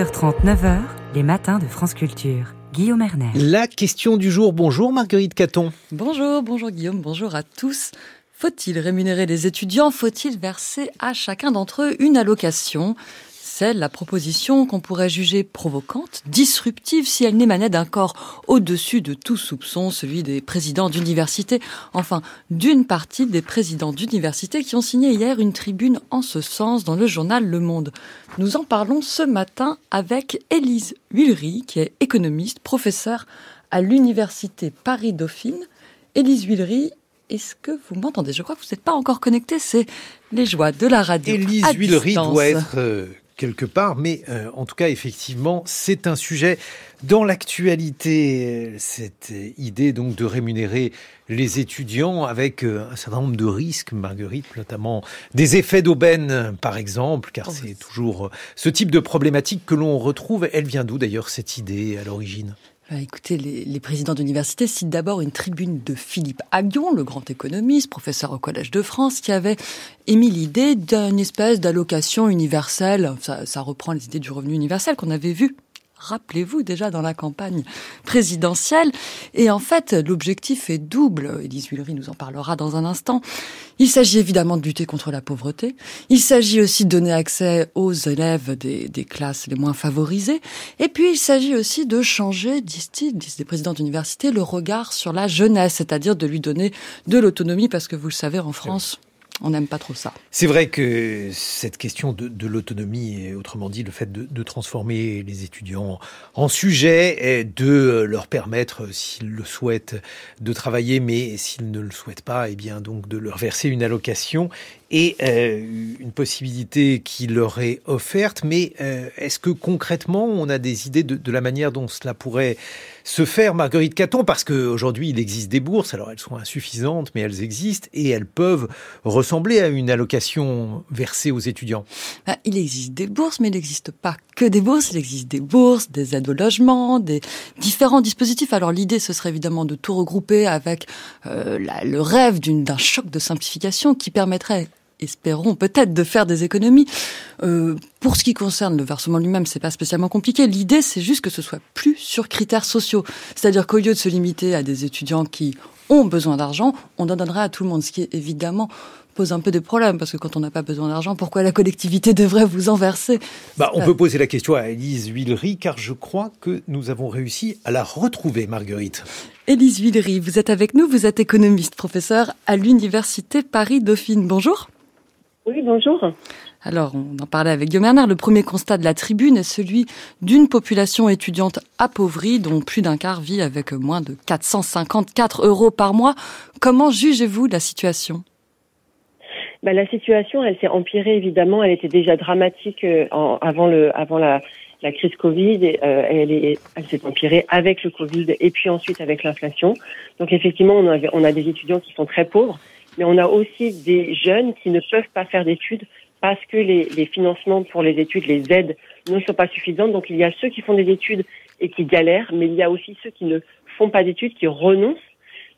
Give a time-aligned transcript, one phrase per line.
[0.00, 0.78] 6h30, 9h,
[1.14, 2.54] les matins de France Culture.
[2.72, 3.28] Guillaume Erner.
[3.34, 4.54] La question du jour.
[4.54, 5.74] Bonjour Marguerite Caton.
[5.92, 7.90] Bonjour, bonjour Guillaume, bonjour à tous.
[8.32, 9.90] Faut-il rémunérer les étudiants?
[9.90, 12.96] Faut-il verser à chacun d'entre eux une allocation?
[13.60, 19.36] La proposition qu'on pourrait juger provocante, disruptive, si elle n'émanait d'un corps au-dessus de tout
[19.36, 21.60] soupçon, celui des présidents d'université,
[21.92, 26.84] enfin d'une partie des présidents d'université qui ont signé hier une tribune en ce sens
[26.84, 27.92] dans le journal Le Monde.
[28.38, 33.26] Nous en parlons ce matin avec Élise Huillery, qui est économiste, professeure
[33.70, 35.66] à l'université Paris-Dauphine.
[36.14, 36.90] Élise Huillery,
[37.28, 38.32] est-ce que vous m'entendez?
[38.32, 39.58] Je crois que vous n'êtes pas encore connecté.
[39.58, 39.86] C'est
[40.32, 41.34] les joies de la radio.
[41.34, 43.06] Élise Huillery doit être euh,
[43.40, 46.58] quelque part, mais euh, en tout cas, effectivement, c'est un sujet
[47.04, 50.92] dans l'actualité, cette idée donc de rémunérer
[51.30, 56.76] les étudiants avec euh, un certain nombre de risques, Marguerite, notamment des effets d'aubaine, par
[56.76, 60.50] exemple, car oh, c'est toujours euh, ce type de problématique que l'on retrouve.
[60.52, 62.56] Elle vient d'où d'ailleurs cette idée à l'origine?
[62.98, 68.32] Écoutez, les, présidents d'université citent d'abord une tribune de Philippe Aguillon, le grand économiste, professeur
[68.32, 69.56] au Collège de France, qui avait
[70.06, 73.14] émis l'idée d'une espèce d'allocation universelle.
[73.20, 75.56] Ça, ça reprend les idées du revenu universel qu'on avait vu
[76.00, 77.62] rappelez-vous déjà dans la campagne
[78.04, 78.90] présidentielle.
[79.34, 81.40] Et en fait, l'objectif est double.
[81.44, 83.20] Élise Huillery nous en parlera dans un instant.
[83.78, 85.76] Il s'agit évidemment de lutter contre la pauvreté.
[86.08, 90.40] Il s'agit aussi de donner accès aux élèves des, des classes les moins favorisées.
[90.78, 95.12] Et puis, il s'agit aussi de changer, disent-ils, disent les présidents d'université, le regard sur
[95.12, 96.72] la jeunesse, c'est-à-dire de lui donner
[97.06, 99.00] de l'autonomie, parce que vous le savez, en France,
[99.42, 100.12] on n'aime pas trop ça.
[100.30, 105.44] C'est vrai que cette question de, l'autonomie, et autrement dit le fait de, transformer les
[105.44, 105.98] étudiants
[106.34, 109.96] en sujet, et de leur permettre, s'ils le souhaitent,
[110.40, 113.68] de travailler, mais s'ils ne le souhaitent pas, et eh bien donc de leur verser
[113.68, 114.50] une allocation,
[114.90, 118.42] et euh, une possibilité qui leur est offerte.
[118.44, 122.56] Mais euh, est-ce que concrètement, on a des idées de, la manière dont cela pourrait
[123.04, 127.22] se faire, Marguerite Caton Parce qu'aujourd'hui, il existe des bourses, alors elles sont insuffisantes, mais
[127.22, 128.68] elles existent et elles peuvent
[129.04, 131.84] ressembler à une allocation versée aux étudiants.
[132.26, 134.92] Bah, il existe des bourses, mais il n'existe pas que des bourses.
[134.92, 137.20] Il existe des bourses, des aides au logement, des
[137.58, 138.52] différents dispositifs.
[138.52, 140.86] Alors l'idée, ce serait évidemment de tout regrouper avec
[141.26, 144.68] euh, le rêve d'un choc de simplification qui permettrait
[145.00, 146.86] espérons peut-être de faire des économies.
[147.42, 150.46] Euh, pour ce qui concerne le versement lui-même, c'est pas spécialement compliqué.
[150.46, 153.04] L'idée, c'est juste que ce soit plus sur critères sociaux.
[153.34, 155.56] C'est-à-dire qu'au lieu de se limiter à des étudiants qui
[155.88, 158.68] ont besoin d'argent, on en donnerait à tout le monde, ce qui évidemment
[159.14, 161.52] pose un peu de problèmes, parce que quand on n'a pas besoin d'argent, pourquoi la
[161.52, 163.18] collectivité devrait vous en verser?
[163.56, 167.08] Bah, On peut poser la question à Élise Huillery, car je crois que nous avons
[167.08, 169.04] réussi à la retrouver, Marguerite.
[169.46, 174.26] Élise Huillery, vous êtes avec nous, vous êtes économiste, professeur à l'Université Paris-Dauphine.
[174.26, 174.70] Bonjour.
[175.52, 176.12] Oui, bonjour.
[176.62, 178.06] Alors, on en parlait avec Guillaume Bernard.
[178.06, 179.86] Le premier constat de la tribune est celui
[180.22, 185.92] d'une population étudiante appauvrie, dont plus d'un quart vit avec moins de 454 euros par
[185.92, 186.14] mois.
[186.60, 188.22] Comment jugez-vous la situation?
[189.64, 191.64] Bah, La situation, elle s'est empirée évidemment.
[191.64, 193.06] Elle était déjà dramatique euh,
[193.40, 194.40] avant, le, avant la,
[194.82, 195.78] crise Covid.
[195.82, 199.74] Euh, elle, elle s'est empirée avec le Covid et puis ensuite avec l'inflation.
[200.20, 202.60] Donc effectivement, on on a des étudiants qui sont très pauvres
[202.98, 205.86] mais on a aussi des jeunes qui ne peuvent pas faire d'études
[206.20, 208.76] parce que les, les, financements pour les études, les aides
[209.08, 209.92] ne sont pas suffisantes.
[209.92, 211.24] Donc il y a ceux qui font des études
[211.60, 213.40] et qui galèrent, mais il y a aussi ceux qui ne
[213.78, 214.98] font pas d'études, qui renoncent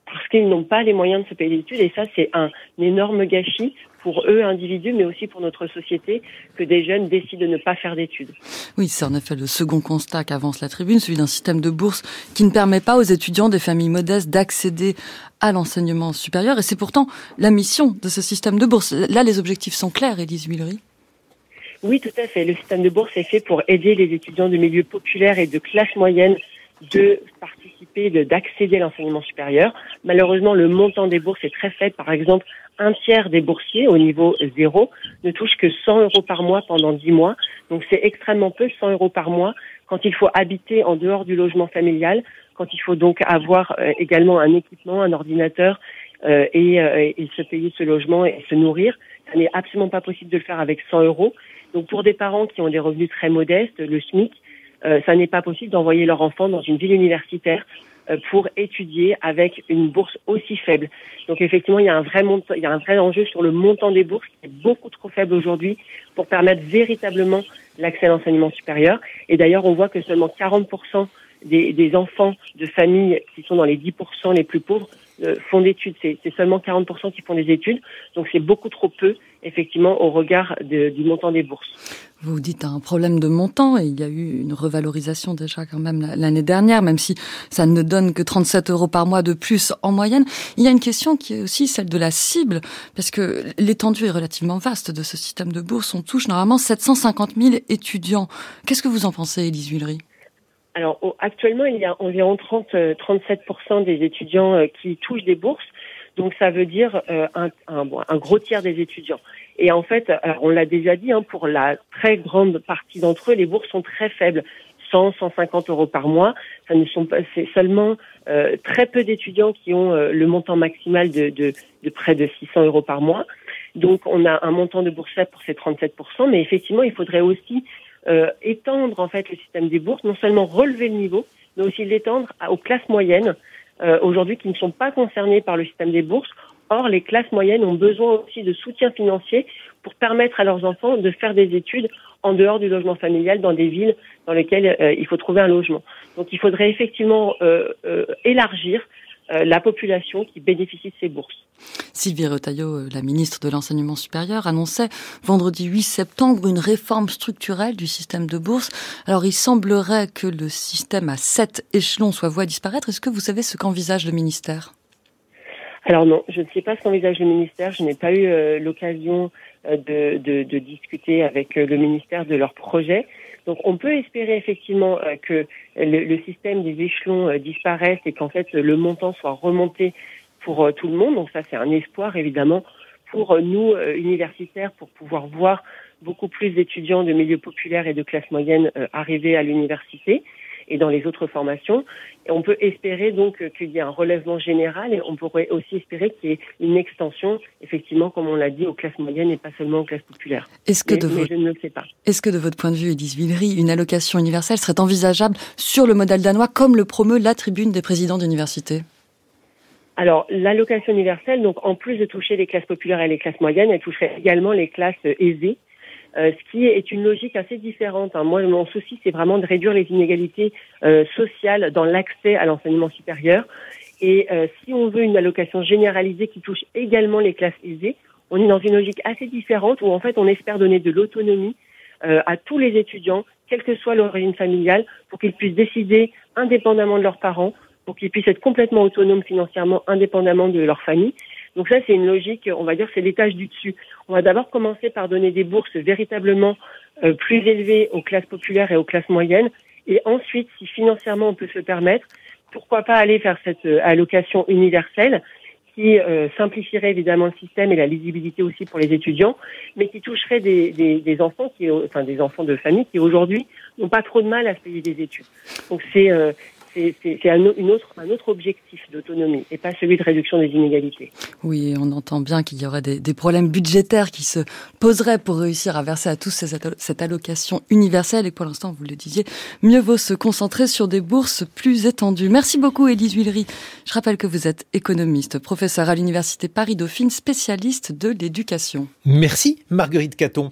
[0.06, 1.80] parce qu'ils n'ont pas les moyens de se payer des études.
[1.80, 6.22] Et ça, c'est un, énorme gâchis pour eux individus, mais aussi pour notre société,
[6.56, 8.32] que des jeunes décident de ne pas faire d'études.
[8.76, 12.02] Oui, c'est en effet le second constat qu'avance la tribune, celui d'un système de bourse
[12.34, 14.96] qui ne permet pas aux étudiants des familles modestes d'accéder
[15.40, 16.58] à l'enseignement supérieur.
[16.58, 17.06] Et c'est pourtant
[17.38, 18.92] la mission de ce système de bourse.
[18.92, 20.80] Là, les objectifs sont clairs, Élise Huillery.
[21.84, 22.44] Oui, tout à fait.
[22.44, 25.58] Le système de bourse est fait pour aider les étudiants de milieux populaires et de
[25.58, 26.36] classe moyenne
[26.90, 29.72] de participer, d'accéder à l'enseignement supérieur.
[30.04, 31.94] Malheureusement, le montant des bourses est très faible.
[31.94, 32.44] Par exemple,
[32.78, 34.90] un tiers des boursiers au niveau zéro
[35.24, 37.36] ne touchent que 100 euros par mois pendant 10 mois.
[37.70, 39.54] Donc c'est extrêmement peu, 100 euros par mois,
[39.86, 42.22] quand il faut habiter en dehors du logement familial,
[42.54, 45.80] quand il faut donc avoir euh, également un équipement, un ordinateur
[46.24, 48.98] euh, et, euh, et, se payer ce logement et se nourrir.
[49.30, 51.34] Ça n'est absolument pas possible de le faire avec 100 euros.
[51.74, 54.32] Donc pour des parents qui ont des revenus très modestes, le SMIC,
[54.82, 57.64] ça n'est pas possible d'envoyer leur enfant dans une ville universitaire
[58.10, 60.90] euh, pour étudier avec une bourse aussi faible.
[61.28, 63.42] Donc effectivement, il y a un vrai montant, il y a un vrai enjeu sur
[63.42, 65.78] le montant des bourses qui est beaucoup trop faible aujourd'hui
[66.16, 67.42] pour permettre véritablement
[67.78, 68.98] l'accès à l'enseignement supérieur.
[69.28, 71.06] Et d'ailleurs, on voit que seulement 40%
[71.44, 74.88] des, des, enfants de familles qui sont dans les 10% les plus pauvres
[75.22, 75.94] euh, font d'études.
[76.02, 77.80] C'est seulement 40% qui font des études.
[78.16, 79.14] Donc c'est beaucoup trop peu,
[79.44, 82.10] effectivement, au regard de, du montant des bourses.
[82.24, 85.80] Vous dites un problème de montant et il y a eu une revalorisation déjà quand
[85.80, 87.16] même l'année dernière, même si
[87.50, 90.24] ça ne donne que 37 euros par mois de plus en moyenne.
[90.56, 92.60] Il y a une question qui est aussi celle de la cible,
[92.94, 95.96] parce que l'étendue est relativement vaste de ce système de bourse.
[95.96, 98.28] On touche normalement 750 000 étudiants.
[98.68, 99.98] Qu'est-ce que vous en pensez, Élise Villery
[100.74, 103.36] alors actuellement, il y a environ 30, 37%
[103.70, 105.62] euh, des étudiants euh, qui touchent des bourses.
[106.16, 109.20] Donc ça veut dire euh, un, un, gros tiers des étudiants.
[109.58, 110.10] Et en fait,
[110.40, 113.82] on l'a déjà dit, hein, pour la très grande partie d'entre eux, les bourses sont
[113.82, 114.44] très faibles.
[114.92, 116.34] 100, 150 euros par mois.
[116.68, 117.96] Ça ne sont pas, c'est seulement
[118.28, 122.28] euh, très peu d'étudiants qui ont euh, le montant maximal de, de, de, près de
[122.38, 123.26] 600 euros par mois.
[123.74, 127.64] Donc, on a un montant de bourse pour ces 37% mais effectivement, il faudrait aussi
[128.06, 131.26] euh, étendre en fait le système des bourses, non seulement relever le niveau,
[131.56, 133.34] mais aussi l'étendre aux classes moyennes
[133.82, 136.30] euh, aujourd'hui qui ne sont pas concernées par le système des bourses.
[136.70, 139.46] Or, les classes moyennes ont besoin aussi de soutien financier
[139.82, 141.88] pour permettre à leurs enfants de faire des études
[142.22, 143.96] en dehors du logement familial dans des villes
[144.26, 145.82] dans lesquelles euh, il faut trouver un logement.
[146.16, 147.72] Donc il faudrait effectivement euh,
[148.24, 148.80] élargir
[149.32, 151.36] la population qui bénéficie de ces bourses.
[151.92, 154.88] Sylvie Retailleau, la ministre de l'Enseignement supérieur, annonçait
[155.22, 158.70] vendredi 8 septembre une réforme structurelle du système de bourse.
[159.06, 162.88] Alors il semblerait que le système à sept échelons soit voué à disparaître.
[162.88, 164.74] Est-ce que vous savez ce qu'envisage le ministère?
[165.84, 167.72] Alors non, je ne sais pas ce qu'envisage le ministère.
[167.72, 169.30] Je n'ai pas eu l'occasion
[169.68, 173.06] euh, de, de, de, discuter avec euh, le ministère de leur projet.
[173.46, 175.46] Donc on peut espérer effectivement euh, que
[175.76, 179.92] le, le système des échelons disparaisse et qu'en fait le montant soit remonté
[180.40, 181.14] pour tout le monde.
[181.14, 182.64] Donc ça c'est un espoir évidemment
[183.10, 185.62] pour nous universitaires pour pouvoir voir
[186.00, 190.24] beaucoup plus d'étudiants de milieux populaires et de classe moyenne arriver à l'université
[190.68, 191.84] et dans les autres formations.
[192.26, 195.76] Et on peut espérer donc qu'il y ait un relèvement général et on pourrait aussi
[195.76, 199.36] espérer qu'il y ait une extension, effectivement, comme on l'a dit, aux classes moyennes et
[199.36, 200.48] pas seulement aux classes populaires.
[200.66, 201.28] Est-ce que, de votre...
[201.28, 201.84] je ne le sais pas.
[202.06, 205.86] Est-ce que de votre point de vue, Edith Villery, une allocation universelle serait envisageable sur
[205.86, 208.82] le modèle danois comme le promeut la tribune des présidents d'université?
[209.96, 213.70] Alors, l'allocation universelle, donc en plus de toucher les classes populaires et les classes moyennes,
[213.70, 215.58] elle toucherait également les classes aisées,
[216.16, 218.14] euh, ce qui est une logique assez différente.
[218.14, 218.24] Hein.
[218.24, 220.52] Moi, mon souci, c'est vraiment de réduire les inégalités
[220.84, 223.44] euh, sociales dans l'accès à l'enseignement supérieur.
[224.00, 227.96] Et euh, si on veut une allocation généralisée qui touche également les classes aisées,
[228.30, 231.56] on est dans une logique assez différente où en fait on espère donner de l'autonomie
[232.04, 237.04] à tous les étudiants, quelle que soit l'origine familiale, pour qu'ils puissent décider indépendamment de
[237.04, 237.54] leurs parents,
[237.84, 241.14] pour qu'ils puissent être complètement autonomes financièrement, indépendamment de leur famille.
[241.56, 243.74] Donc ça, c'est une logique, on va dire, c'est l'étage du dessus.
[244.08, 246.56] On va d'abord commencer par donner des bourses véritablement
[247.04, 249.50] euh, plus élevées aux classes populaires et aux classes moyennes.
[249.86, 252.06] Et ensuite, si financièrement on peut se permettre,
[252.52, 255.22] pourquoi pas aller faire cette euh, allocation universelle
[255.74, 259.36] qui euh, simplifierait évidemment le système et la lisibilité aussi pour les étudiants,
[259.76, 263.46] mais qui toucherait des, des, des enfants qui, enfin des enfants de famille qui aujourd'hui
[263.78, 265.24] n'ont pas trop de mal à payer des études.
[265.70, 266.10] Donc c'est
[266.74, 271.10] c'est un, autre, un autre objectif d'autonomie et pas celui de réduction des inégalités.
[271.42, 274.40] Oui, on entend bien qu'il y aurait des, des, problèmes budgétaires qui se
[274.80, 276.44] poseraient pour réussir à verser à tous
[276.76, 278.26] cette allocation universelle.
[278.26, 279.24] Et pour l'instant, vous le disiez,
[279.62, 282.28] mieux vaut se concentrer sur des bourses plus étendues.
[282.28, 283.46] Merci beaucoup, Élise Huillery.
[283.84, 288.88] Je rappelle que vous êtes économiste, professeur à l'Université Paris-Dauphine, spécialiste de l'éducation.
[289.04, 290.50] Merci, Marguerite Caton.